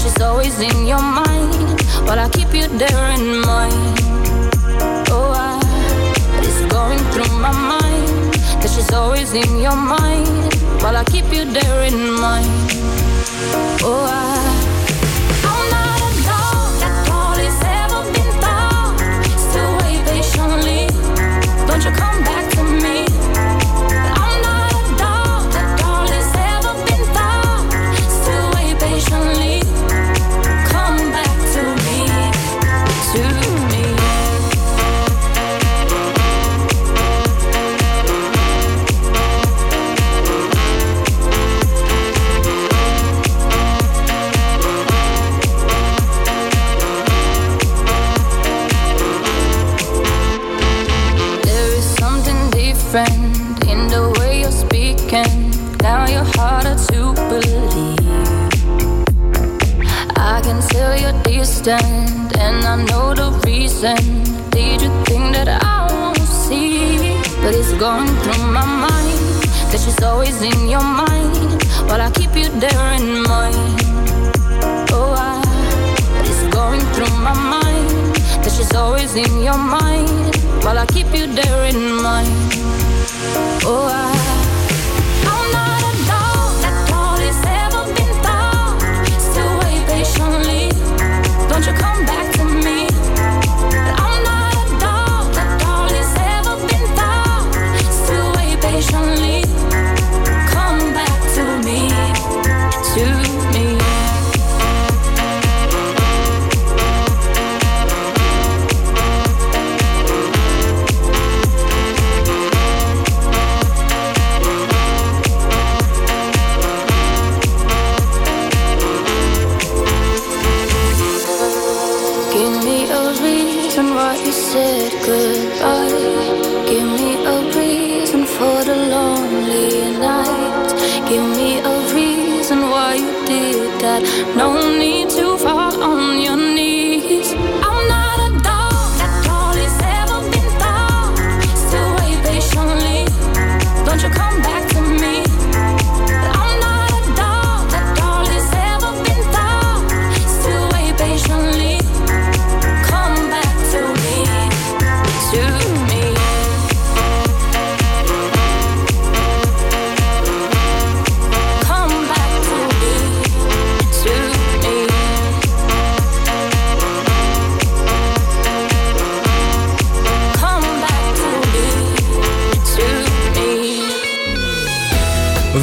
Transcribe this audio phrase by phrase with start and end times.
[0.00, 1.54] she's always in your mind.
[2.06, 3.74] While I keep you there in mind.
[5.10, 5.60] Oh, I,
[6.40, 10.28] it's going through my mind that she's always in your mind.
[10.82, 12.48] While I keep you there in mind.
[13.82, 14.30] Oh, I.
[21.70, 22.29] Don't you come back
[61.62, 63.96] distant, and I know the reason.
[64.50, 66.96] Did you think that I won't see?
[67.42, 69.20] But oh, it's going through my mind
[69.70, 71.62] that she's always in your mind.
[71.88, 73.80] While I keep you there in mind.
[74.92, 75.42] Oh, I,
[76.24, 80.34] it's going through my mind that she's always in your mind.
[80.64, 82.30] While I keep you there in mind.
[83.64, 84.39] Oh, I.
[91.72, 92.29] come back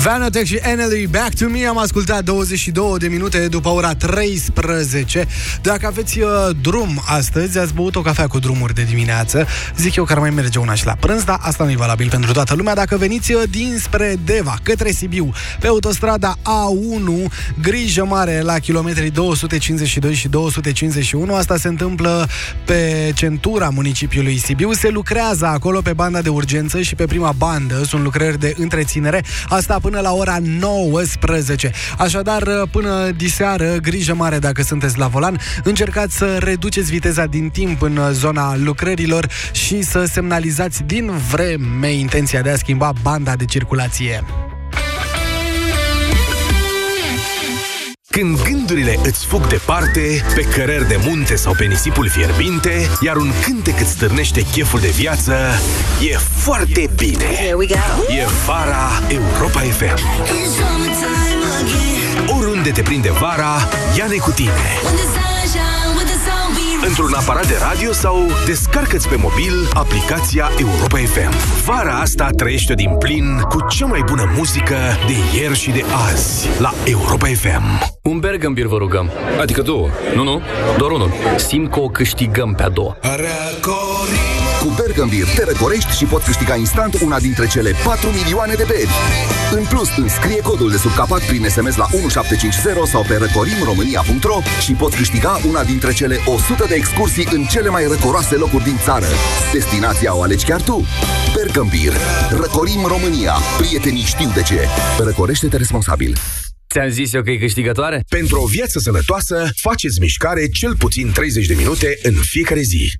[0.08, 1.66] Vanatech și Enely Back to Me.
[1.66, 5.28] Am ascultat 22 de minute după ora 13
[5.62, 6.30] Dacă aveți uh,
[6.62, 9.48] drum astăzi Ați băut o cafea cu drumuri de dimineață.
[9.78, 12.10] Zic eu că ar mai merge una și la prânz Dar asta nu e valabil
[12.10, 12.76] pentru toată lumea.
[12.76, 17.32] Dacă veniți uh, dinspre Deva, către Sibiu Pe autostrada A1
[17.62, 22.28] Grijă mare la kilometrii 252 și 251 Asta se întâmplă
[22.66, 24.72] pe centura municipiului Sibiu.
[24.72, 27.84] Se lucrează acolo pe banda de urgență Și pe prima bandă.
[27.86, 29.24] Sunt lucrări de întreținere.
[29.50, 31.72] Asta până la ora 19.
[31.98, 37.82] Așadar, până diseară, grijă mare dacă sunteți la volan, încercați să reduceți viteza din timp
[37.82, 44.24] în zona lucrărilor și să semnalizați din vreme intenția de a schimba banda de circulație.
[48.20, 53.32] Când gândurile îți fug departe, pe cărări de munte sau pe nisipul fierbinte, iar un
[53.44, 55.36] cântec îți stârnește cheful de viață,
[56.12, 57.24] e foarte bine.
[57.24, 58.14] Here we go.
[58.14, 60.00] E vara Europa FM.
[62.38, 65.27] Oriunde te prinde vara, ia-ne cu tine.
[66.86, 71.64] Într-un aparat de radio sau descarcă-ți pe mobil aplicația Europa FM.
[71.66, 74.76] Vara asta trăiește din plin cu cea mai bună muzică
[75.08, 77.64] de ieri și de azi la Europa FM.
[78.04, 79.12] Un Bergambir vă rugăm.
[79.42, 79.88] Adică două.
[80.16, 80.42] Nu, nu,
[80.78, 81.12] doar unul.
[81.36, 82.98] Simt că o câștigăm pe a doua.
[83.02, 84.37] Recorrimos
[84.98, 88.90] dacă învii te răcorești și poți câștiga instant una dintre cele 4 milioane de beri.
[89.52, 94.72] În plus, înscrie codul de sub capac prin SMS la 1750 sau pe răcorimromânia.ro și
[94.72, 99.06] poți câștiga una dintre cele 100 de excursii în cele mai răcoroase locuri din țară.
[99.54, 100.86] Destinația o alegi chiar tu.
[101.34, 101.94] Bergambir.
[102.30, 103.34] Răcorim România.
[103.58, 104.60] Prietenii știu de ce.
[104.98, 106.18] Răcorește-te responsabil.
[106.70, 108.04] Ți-am zis eu că e câștigătoare?
[108.10, 112.92] Pentru o viață sănătoasă, faceți mișcare cel puțin 30 de minute în fiecare zi.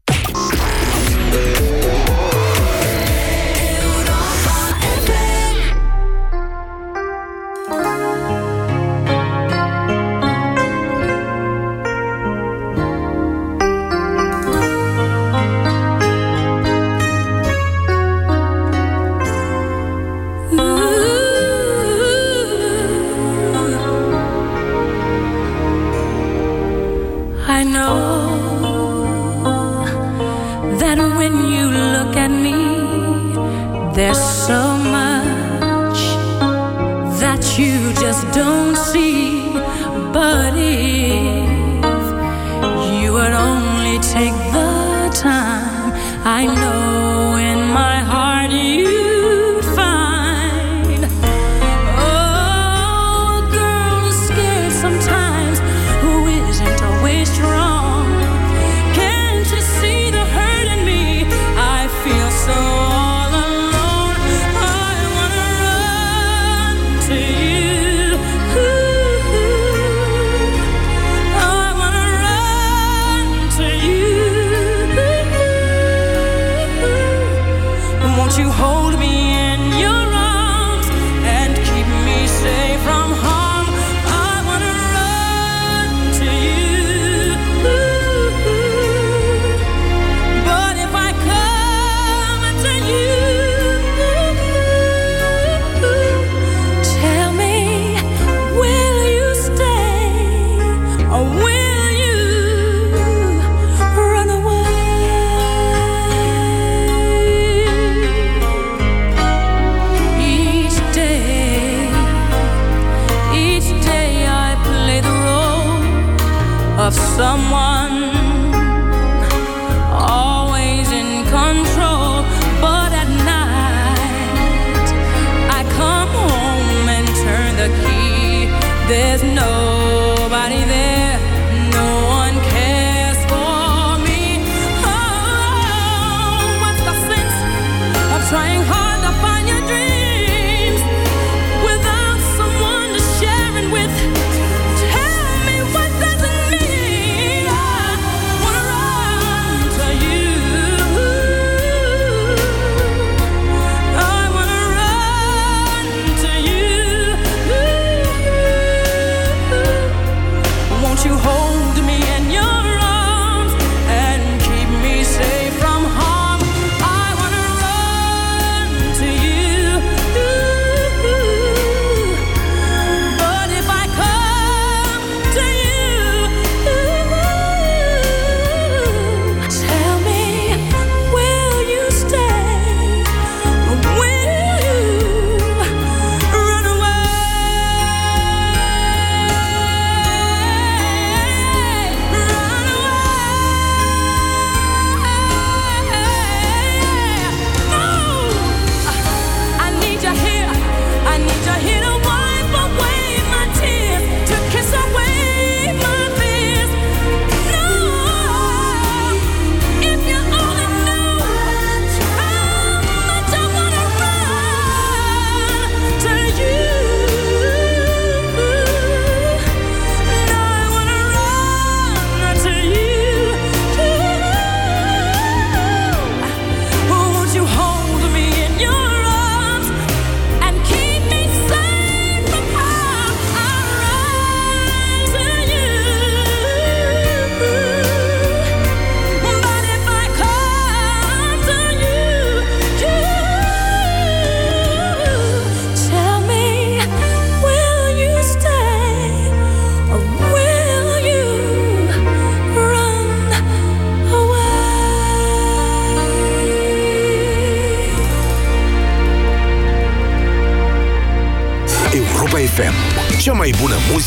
[46.38, 46.77] I know.
[128.88, 130.87] There's nobody there.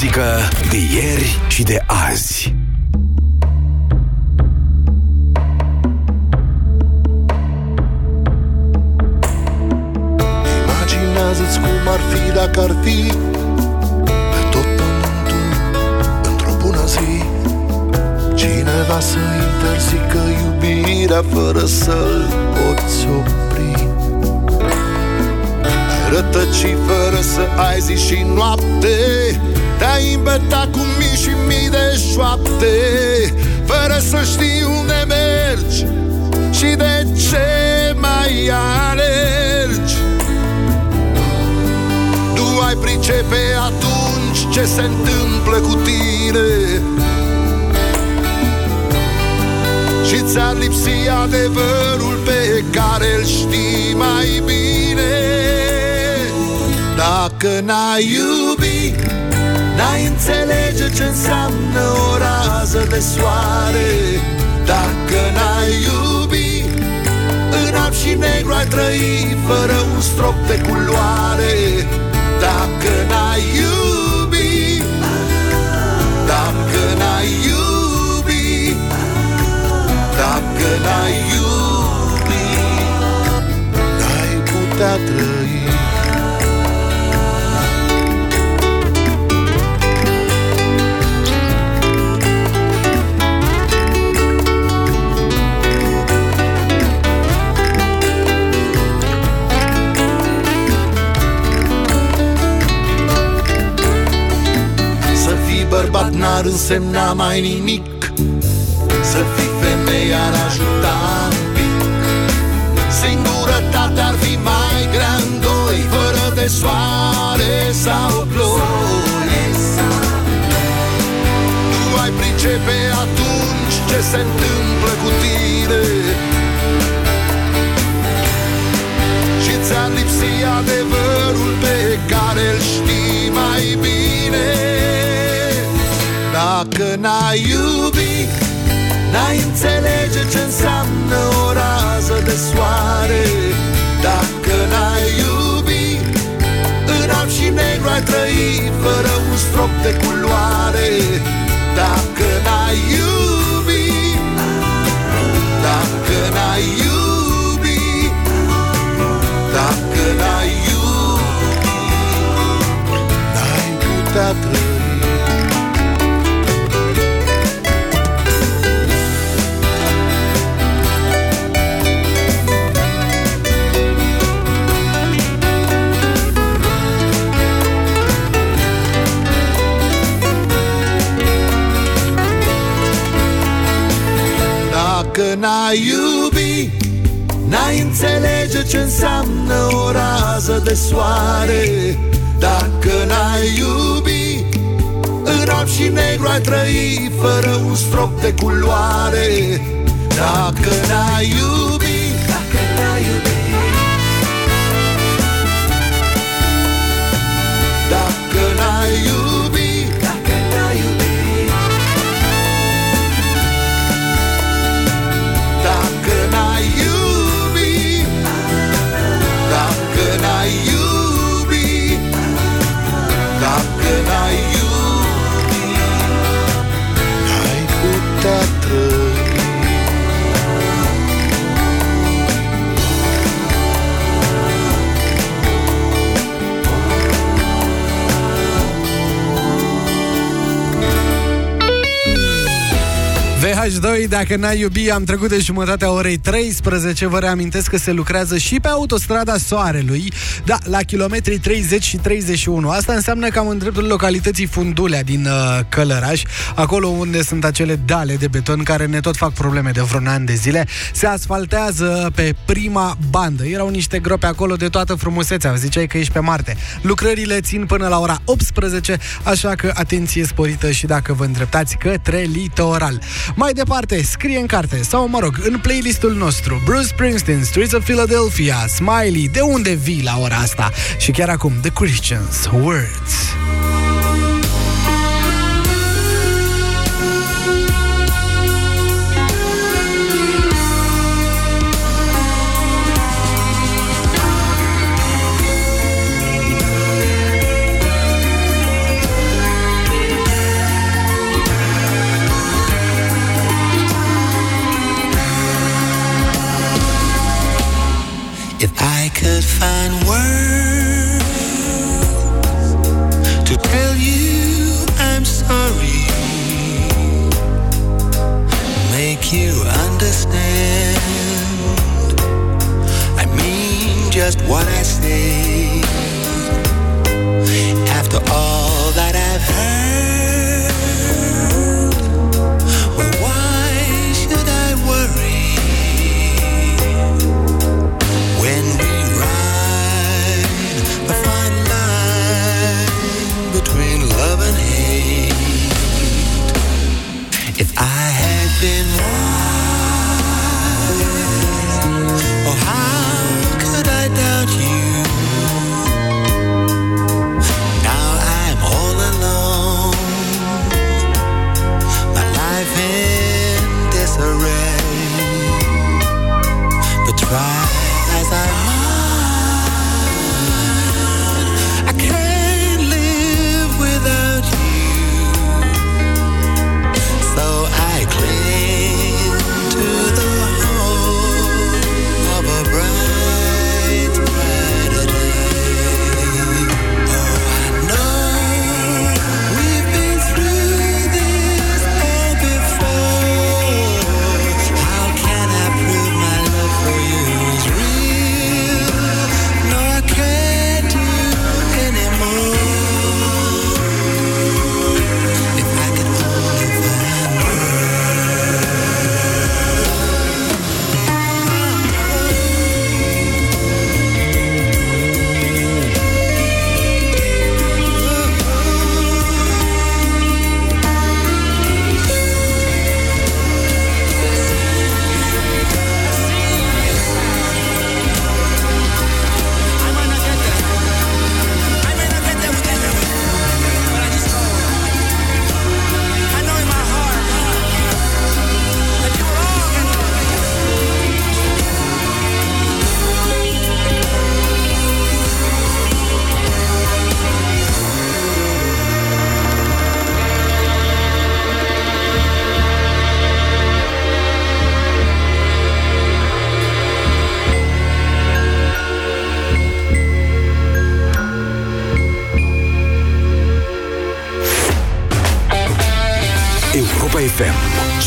[0.03, 1.30] muzică de ieri
[32.37, 33.35] de șoapte
[33.65, 35.87] Fără să știi unde mergi
[36.51, 38.51] Și de ce mai
[38.91, 39.95] alergi.
[42.35, 46.83] Nu ai pricepe atunci ce se întâmplă cu tine.
[50.07, 55.13] Și ți-ar lipsi adevărul pe care îl știi mai bine.
[56.97, 59.20] Dacă n-ai iubit
[59.81, 63.91] N-ai înțelege ce înseamnă o rază de soare.
[64.65, 66.73] Dacă n-ai iubit
[67.69, 71.57] În alb și negru ai trăi Fără un strop de culoare.
[72.45, 74.85] Dacă n-ai iubit
[76.33, 78.79] Dacă n-ai iubit
[80.21, 82.71] Dacă n-ai iubit
[84.01, 85.50] N-ai putea trăi
[105.91, 107.87] bărbat n-ar însemna mai nimic.
[109.11, 110.97] Să fii femeie ar ajuta
[111.39, 111.79] un pic.
[113.01, 119.43] Singurătatea ar fi mai grea în doi Fără de soare sau ploi
[121.81, 125.83] Nu ai pricepe atunci ce se întâmplă cu tine.
[129.45, 131.77] Și ți-ar lipsi adevărul pe
[132.13, 134.70] care îl știi mai bine
[136.41, 138.31] Dacă n-ai iubit
[139.13, 143.25] N-ai înțelege ce înseamnă o rază de soare.
[144.07, 146.05] Dacă n-ai iubit
[146.97, 150.91] În alb și negru ai trăi Fără un strop de culoare.
[151.81, 154.23] Dacă n-ai iubit
[155.67, 158.15] Dacă n-ai iubit
[159.57, 161.65] Dacă n-ai iubit
[163.35, 164.70] N-ai putea trăi
[185.41, 186.71] n-ai iubi
[187.49, 191.99] N-ai înțelege ce înseamnă o rază de soare.
[192.39, 194.45] Dacă n-ai iubi
[195.23, 199.61] În alb și negru ai trăi Fără un strop de culoare.
[200.09, 201.80] Dacă n-ai iubi
[243.71, 247.07] VH2, dacă n-ai iubi, am trecut de jumătatea orei 13.
[247.07, 250.13] Vă reamintesc că se lucrează și pe autostrada Soarelui,
[250.45, 252.71] da, la kilometrii 30 și 31.
[252.71, 256.23] Asta înseamnă cam în dreptul localității Fundulea din uh, Călăraș,
[256.55, 260.25] acolo unde sunt acele dale de beton care ne tot fac probleme de vreun an
[260.25, 260.67] de zile.
[260.93, 263.47] Se asfaltează pe prima bandă.
[263.47, 265.55] Erau niște grope acolo de toată frumusețea.
[265.55, 266.57] Ziceai că ești pe Marte.
[266.83, 272.19] Lucrările țin până la ora 18, așa că atenție sporită și dacă vă îndreptați către
[272.33, 273.01] litoral.
[273.35, 277.85] Mai departe, scrie în carte sau, mă rog, în playlistul nostru Bruce Springsteen, Streets of
[277.85, 280.71] Philadelphia, Smiley, de unde vii la ora asta?
[280.99, 282.61] Și chiar acum, The Christians, Words.
[282.63, 283.40] If I could find words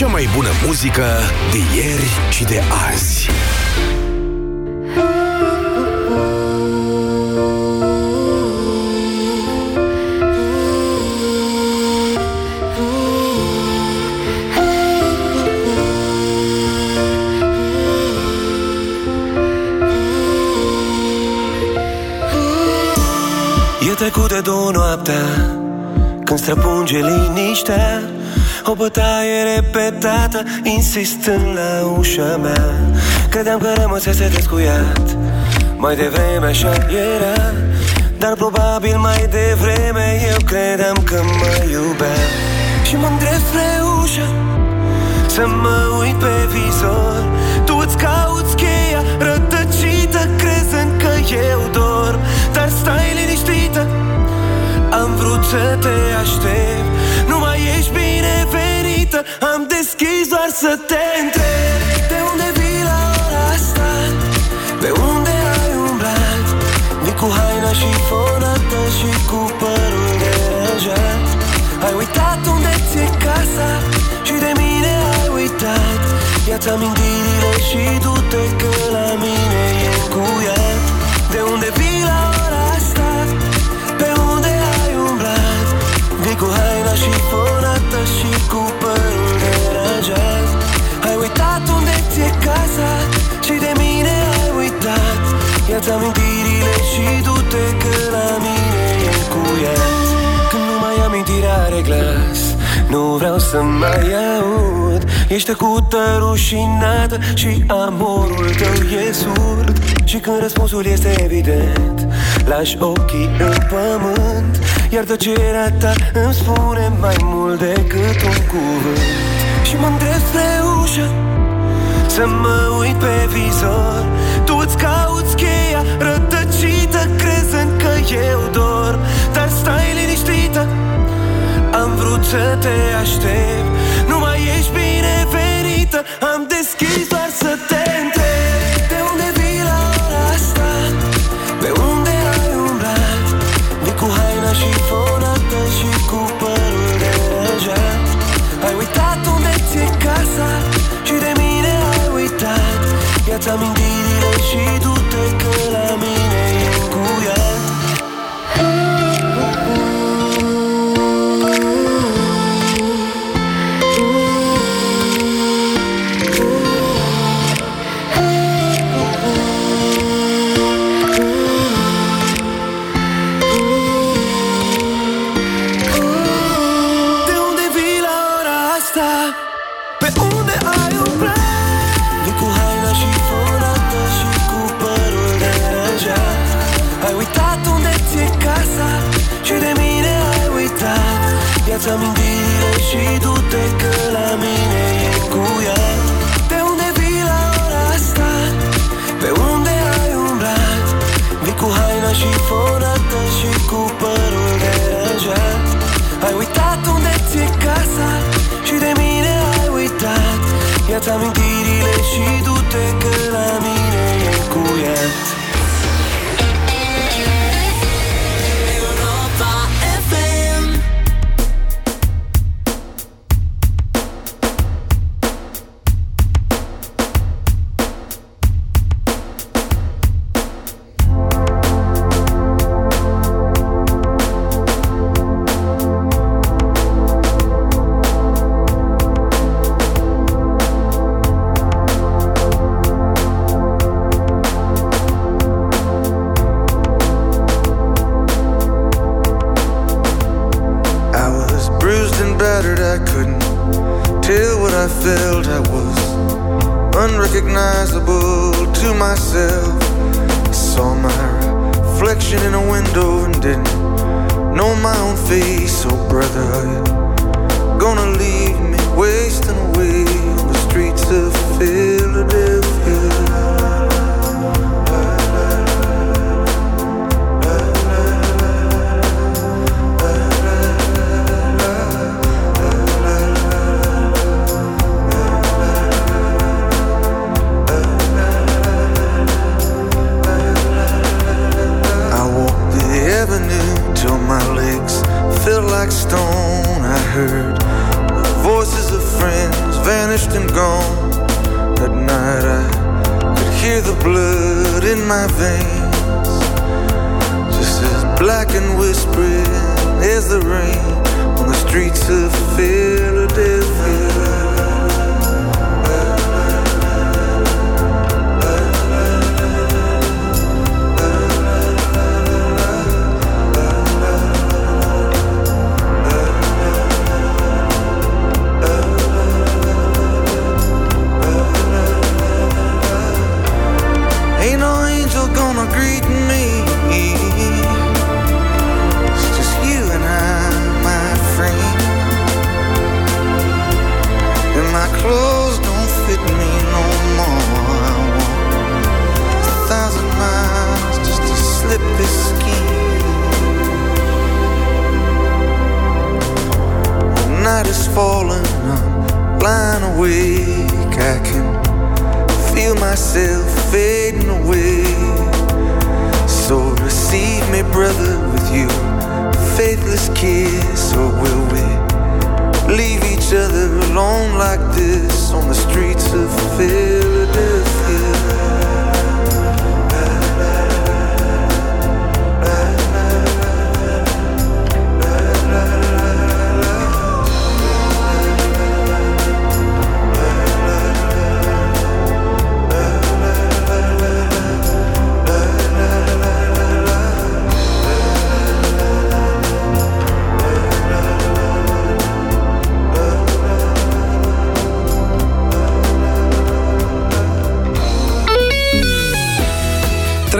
[0.03, 1.05] Cea mai bună muzică
[1.51, 2.61] de ieri și de
[2.91, 3.29] azi.
[23.89, 25.25] E trecut de două noaptea
[26.23, 28.12] Când străpunge liniștea
[28.65, 32.73] O bătaie repetată Insistând la ușa mea.
[33.29, 35.17] Credeam că rămăsese descuiat
[35.75, 37.53] Mai devreme așa era
[38.17, 42.17] Dar probabil mai devreme Eu credeam că mă iubea.
[42.87, 43.69] Și mă îndrept spre
[44.01, 44.27] ușă
[45.27, 47.23] Să mă uit pe vizor.
[47.65, 51.13] Tu îți cauți cheia Rătăcită crezând că
[51.51, 52.19] eu dorm
[52.53, 53.87] Dar stai liniștită
[55.01, 56.72] Am vrut să te aștept
[59.51, 63.89] Am deschis doar să te întreb De unde vii la ora asta?
[64.81, 66.45] Pe unde ai umblat?
[67.03, 71.25] Vii cu haina și fonată Și cu părul deranjat
[71.85, 73.69] Ai uitat unde ți-e casa
[74.27, 76.01] Și de mine ai uitat
[76.49, 79.72] Ia-ți amintirile și du-te că la mine
[95.73, 100.05] Ia-ți amintirile și du-te că la mine e încuiat
[100.49, 102.39] Când nu mai amintirea are glas
[102.89, 104.03] Nu vreau să mai
[104.39, 105.03] aud.
[105.27, 109.77] Ești tăcută, rușinată Și amorul tău e surd.
[110.03, 112.07] Și când răspunsul este evident
[112.45, 114.59] Lași ochii în pământ.
[114.89, 119.13] Iar tăcerea ta îmi spune mai mult decât un cuvânt.
[119.67, 120.47] Și mă îndrept spre
[120.81, 121.07] ușă
[122.07, 124.12] să mă uit pe vizor
[124.63, 128.99] Tu îți cauți cheia rătăcită Crezând că eu dorm
[129.33, 130.67] Dar stai liniștită
[131.71, 133.72] Am vrut să te aștept
[153.45, 154.92] Ia-ți amintirile și du-te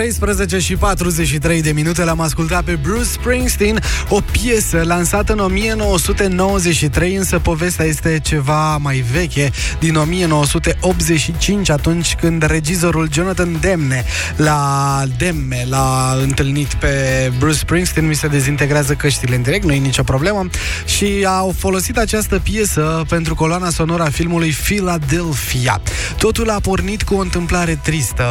[0.04, 7.16] ...13 și 43 de minute l-am ascultat pe Bruce Springsteen, o piesă lansată în 1993,
[7.16, 15.66] însă povestea este ceva mai veche, din 1985, atunci când regizorul Jonathan Demne la Demme
[15.70, 20.48] l-a întâlnit pe Bruce Springsteen, mi se dezintegrează căștile în direct, nu e nicio problemă,
[20.86, 25.82] și au folosit această piesă pentru coloana sonoră a filmului Philadelphia.
[26.18, 28.26] Totul a pornit cu o întâmplare tristă.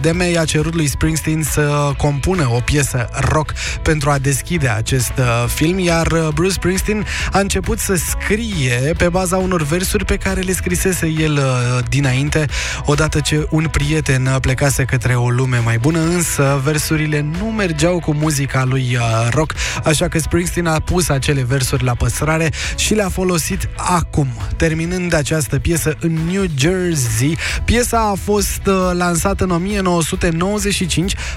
[0.00, 5.44] Demme i-a cerut lui Springsteen să compună o piesă rock pentru a deschide acest uh,
[5.46, 10.40] film, iar uh, Bruce Springsteen a început să scrie pe baza unor versuri pe care
[10.40, 12.46] le scrisese el uh, dinainte,
[12.84, 18.12] odată ce un prieten plecase către o lume mai bună, însă versurile nu mergeau cu
[18.12, 18.98] muzica lui
[19.30, 25.14] rock, așa că Springsteen a pus acele versuri la păstrare și le-a folosit acum, terminând
[25.14, 27.38] această piesă în New Jersey.
[27.64, 28.60] Piesa a fost
[28.92, 30.87] lansată în 1995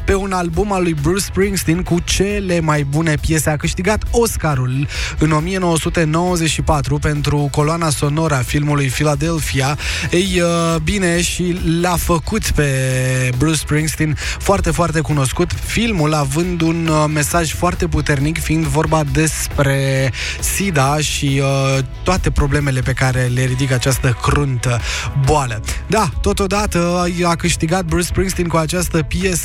[0.05, 3.49] pe un album al lui Bruce Springsteen cu cele mai bune piese.
[3.49, 4.87] A câștigat Oscarul
[5.19, 9.77] în 1994 pentru coloana sonoră a filmului Philadelphia.
[10.11, 12.69] Ei, uh, bine, și l-a făcut pe
[13.37, 15.51] Bruce Springsteen foarte, foarte cunoscut.
[15.65, 22.81] Filmul având un uh, mesaj foarte puternic, fiind vorba despre SIDA și uh, toate problemele
[22.81, 24.79] pe care le ridică această cruntă
[25.25, 25.61] boală.
[25.87, 29.40] Da, totodată a câștigat Bruce Springsteen cu această piesă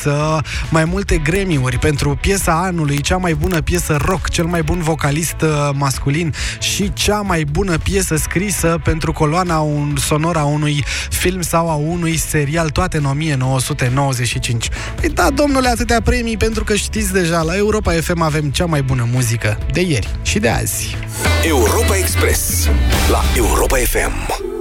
[0.71, 5.41] mai multe gremiuri pentru piesa anului, cea mai bună piesă rock, cel mai bun vocalist
[5.43, 11.71] uh, masculin și cea mai bună piesă scrisă pentru coloana un, sonora unui film sau
[11.71, 14.69] a unui serial, toate în 1995.
[15.01, 18.83] Păi da, domnule, atâtea premii pentru că știți deja, la Europa FM avem cea mai
[18.83, 20.97] bună muzică de ieri și de azi.
[21.43, 22.69] Europa Express
[23.11, 24.55] la Europa FM.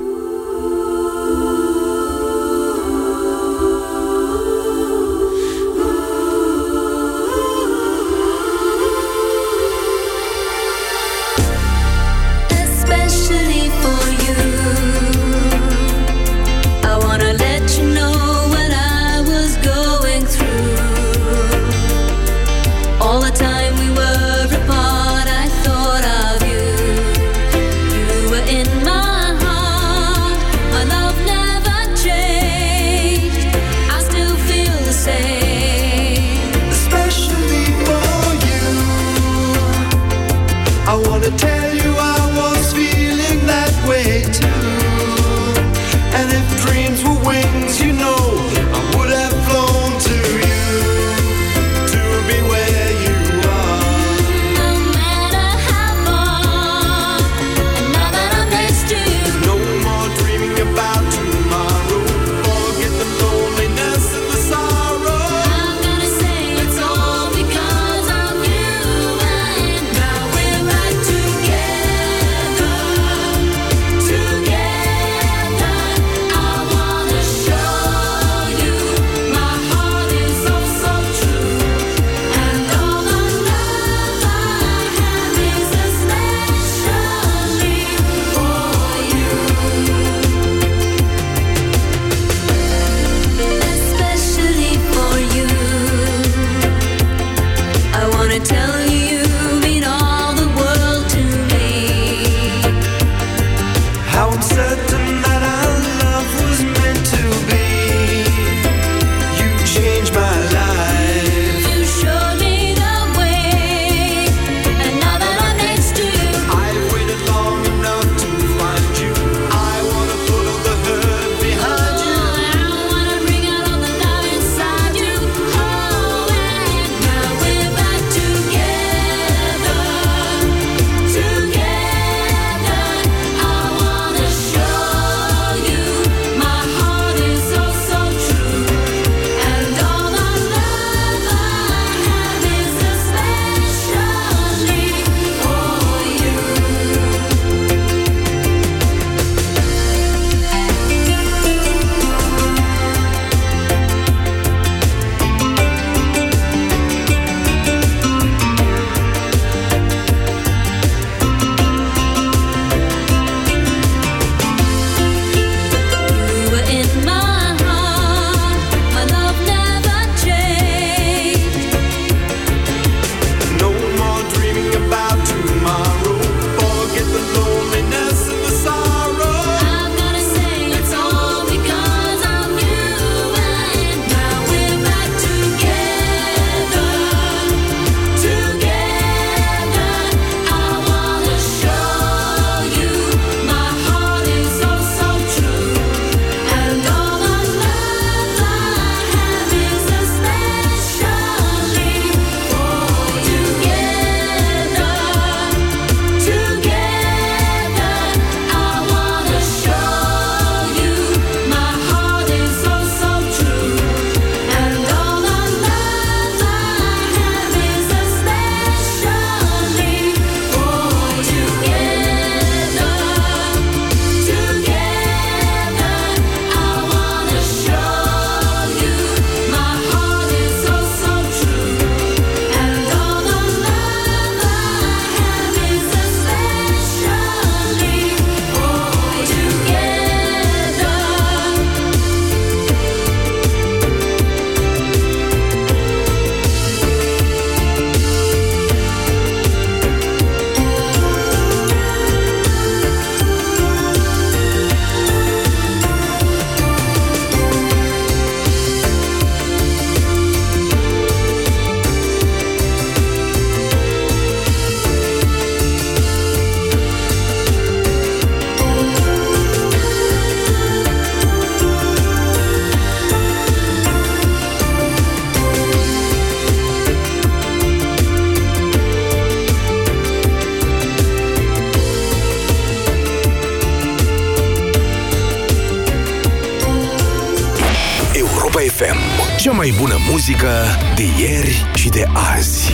[290.16, 290.54] muzică
[290.96, 292.06] de ieri și de
[292.36, 292.72] azi.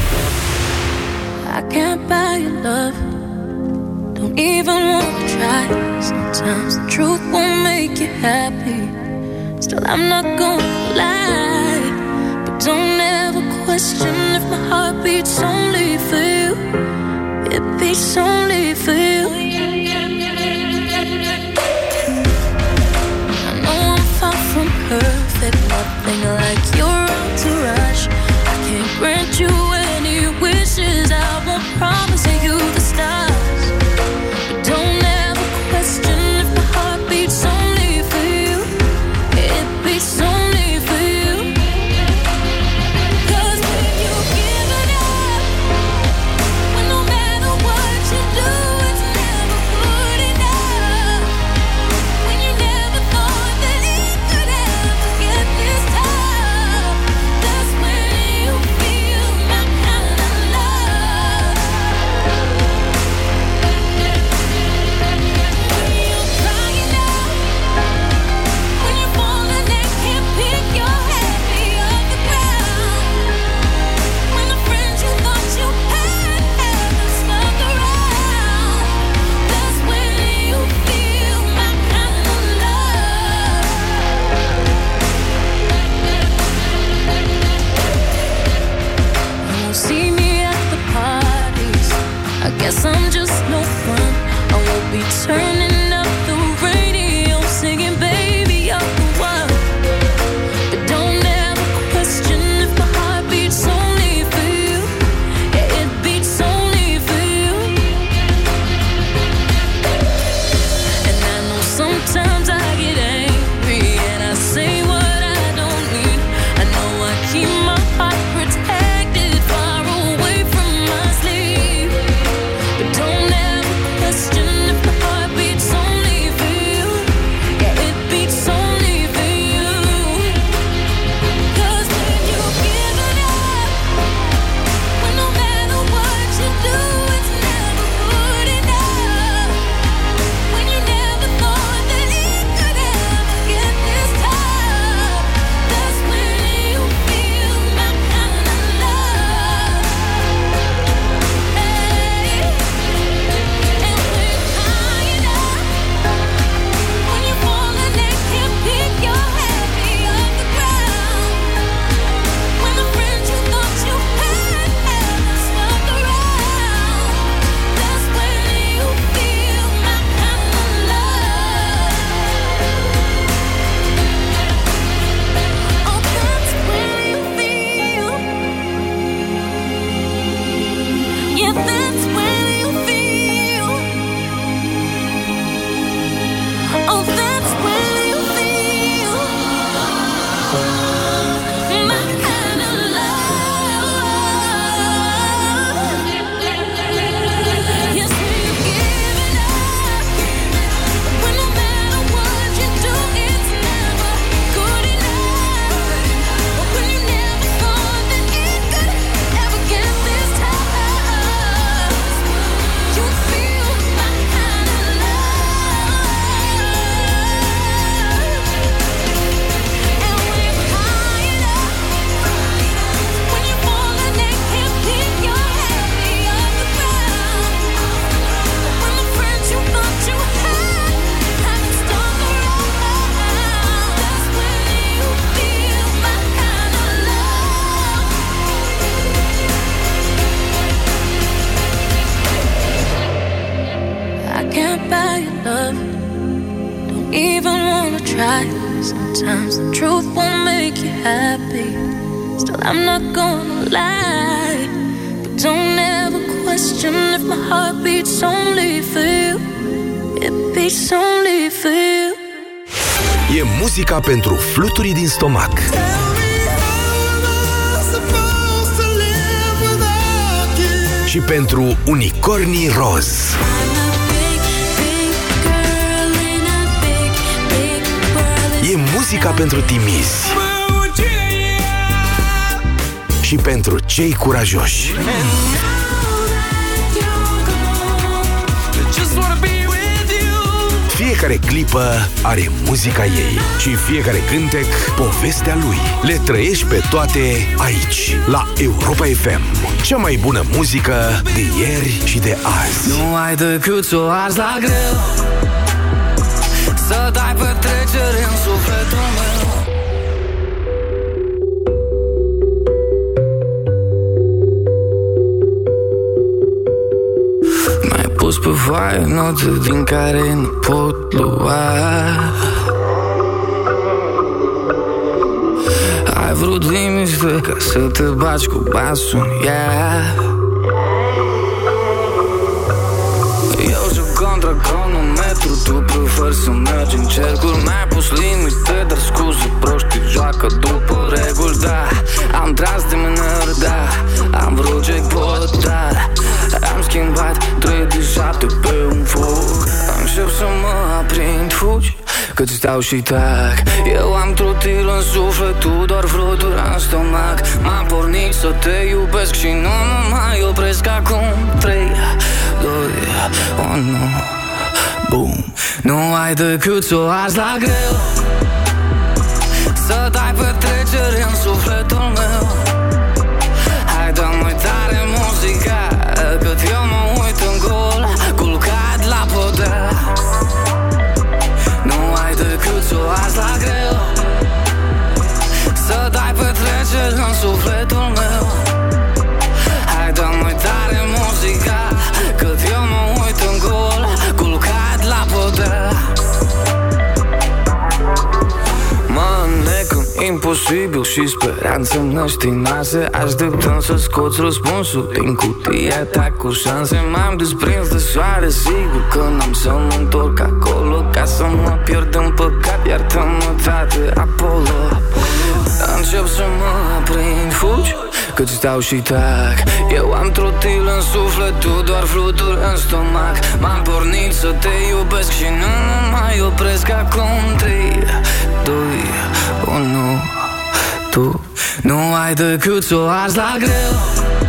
[1.58, 2.98] I can't buy your love.
[4.18, 5.64] Don't even wanna try.
[6.10, 8.82] Sometimes the truth won't make you happy.
[9.66, 11.86] Still I'm not gonna lie.
[12.44, 16.50] But don't ever question If my heart beats only for you.
[17.56, 19.22] It beats only for you.
[23.48, 26.71] I know I'm far from perfect Nothing like
[271.06, 273.36] Și pentru unicornii roz.
[278.62, 280.32] Big, E muzica pentru timizi
[283.22, 284.92] Și pentru cei curajoși.
[284.98, 285.71] And
[291.04, 295.78] Fiecare clipă are muzica ei și fiecare cântec povestea lui.
[296.02, 297.20] Le trăiești pe toate
[297.58, 299.42] aici, la Europa FM.
[299.82, 302.90] Cea mai bună muzică de ieri și de azi.
[302.90, 304.96] Nu ai decât să o arzi la greu
[306.88, 309.51] Să dai petrecere în sufletul meu
[318.32, 321.72] Mi-ai pus pe foaie note din care nu pot lua.
[326.26, 330.16] Ai vrut liniște ca să te baci cu basul în ea.
[333.60, 337.64] Eu joc contra cronometru Tu preferi să mergi în cercuri.
[337.64, 341.88] Mi-ai pus limite, dar scuze proști Joacă după reguli, da
[342.42, 343.88] Am tras de mânări, da
[344.46, 346.41] Am vrut jackpot, dar Am
[346.92, 349.68] schimbat 3 de 7 pe un foc.
[350.00, 351.98] Încep să mă aprind, fugi
[352.36, 353.54] Cât stau și tac.
[353.94, 357.42] Eu am trutil în suflet, tu doar fluturi în stomac.
[357.62, 361.24] M-am pornit să te iubesc și nu mă mai opresc acum.
[361.60, 361.76] 3,
[362.62, 362.72] 2,
[363.74, 363.98] 1,
[365.10, 365.32] boom
[365.82, 367.96] Nu ai decât să o arzi la greu.
[369.88, 372.81] Să dai petrecere în sufletul meu
[376.52, 379.90] Cât eu mă uit în gol Culcat la podea.
[381.84, 383.96] Nu ai decât să o arzi la greu.
[385.88, 388.41] Să dai petrecere în sufletul meu
[400.28, 407.00] imposibil și speranță năștinoase Așteptăm să scoți răspunsul din cutia ta cu șanse.
[407.12, 412.16] M-am desprins de soare, sigur că n-am să mă întorc acolo Ca să mă pierd
[412.16, 415.00] în păcat, iartă-mă, tate, Apollo.
[415.98, 417.96] Încep să mă aprind, fugi
[418.36, 419.56] Cât stau și tac.
[419.96, 423.36] Eu am trotil în suflet, tu doar fluturi în stomac.
[423.60, 427.56] M-am pornit să te iubesc și nu mă mai opresc acum.
[427.58, 428.04] 3,
[429.66, 430.22] 2, 1
[431.10, 431.42] Tu
[431.82, 434.41] nu ai decât să o arzi la greu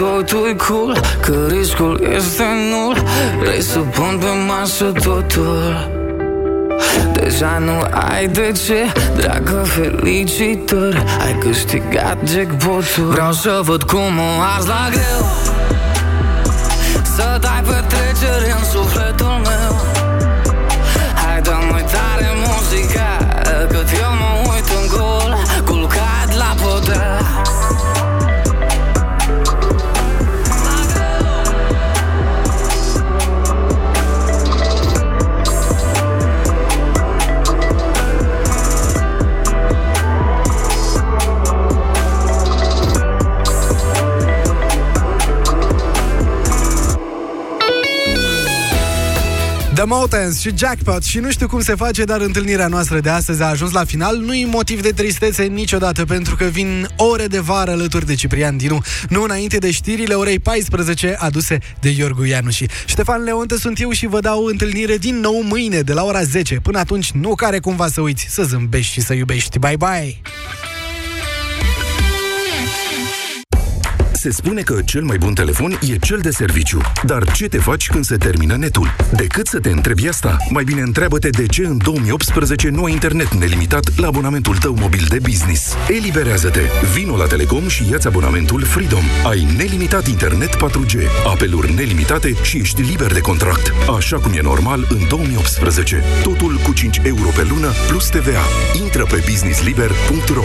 [0.00, 3.04] totul e cool Că riscul este nul.
[3.40, 5.88] Vrei să pun pe masă totul.
[7.12, 11.04] Deja nu ai de ce Dragă, felicitări.
[11.24, 13.04] Ai câștigat jackpotul.
[13.10, 15.26] Vreau să văd cum o arzi la greu.
[17.16, 19.59] Să dai petrecere în sufletul meu
[49.80, 53.42] The Mountains și Jackpot și nu știu cum se face, dar întâlnirea noastră de astăzi
[53.42, 54.16] a ajuns la final.
[54.16, 58.80] Nu-i motiv de tristețe niciodată, pentru că vin ore de vară alături de Ciprian Dinu,
[59.08, 62.64] nu înainte de știrile orei 14 aduse de Iorgu Ianuși.
[62.86, 66.54] Ștefan Leonte sunt eu și vă dau întâlnire din nou mâine de la ora 10.
[66.54, 69.58] Până atunci, nu care cumva să uiți să zâmbești și să iubești.
[69.58, 70.20] Bye bye!
[74.20, 76.80] Se spune că cel mai bun telefon e cel de serviciu.
[77.04, 78.86] Dar ce te faci când se termină netul?
[79.12, 83.34] Decât să te întrebi asta, mai bine întreabă-te de ce în 2018 nu ai internet
[83.34, 85.74] nelimitat la abonamentul tău mobil de business.
[85.88, 86.60] Eliberează-te!
[86.94, 89.02] Vino la Telecom și ia-ți abonamentul Freedom.
[89.26, 90.94] Ai nelimitat internet 4G,
[91.26, 93.72] apeluri nelimitate și ești liber de contract.
[93.96, 96.02] Așa cum e normal în 2018.
[96.22, 98.44] Totul cu 5 euro pe lună plus TVA.
[98.82, 100.44] Intră pe businessliber.ro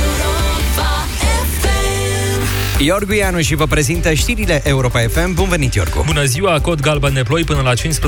[2.83, 5.33] Iorgu Ianu și vă prezintă știrile Europa FM.
[5.33, 6.03] Bun venit, Iorgu!
[6.05, 6.59] Bună ziua!
[6.61, 7.99] Cod galben de ploi până la 15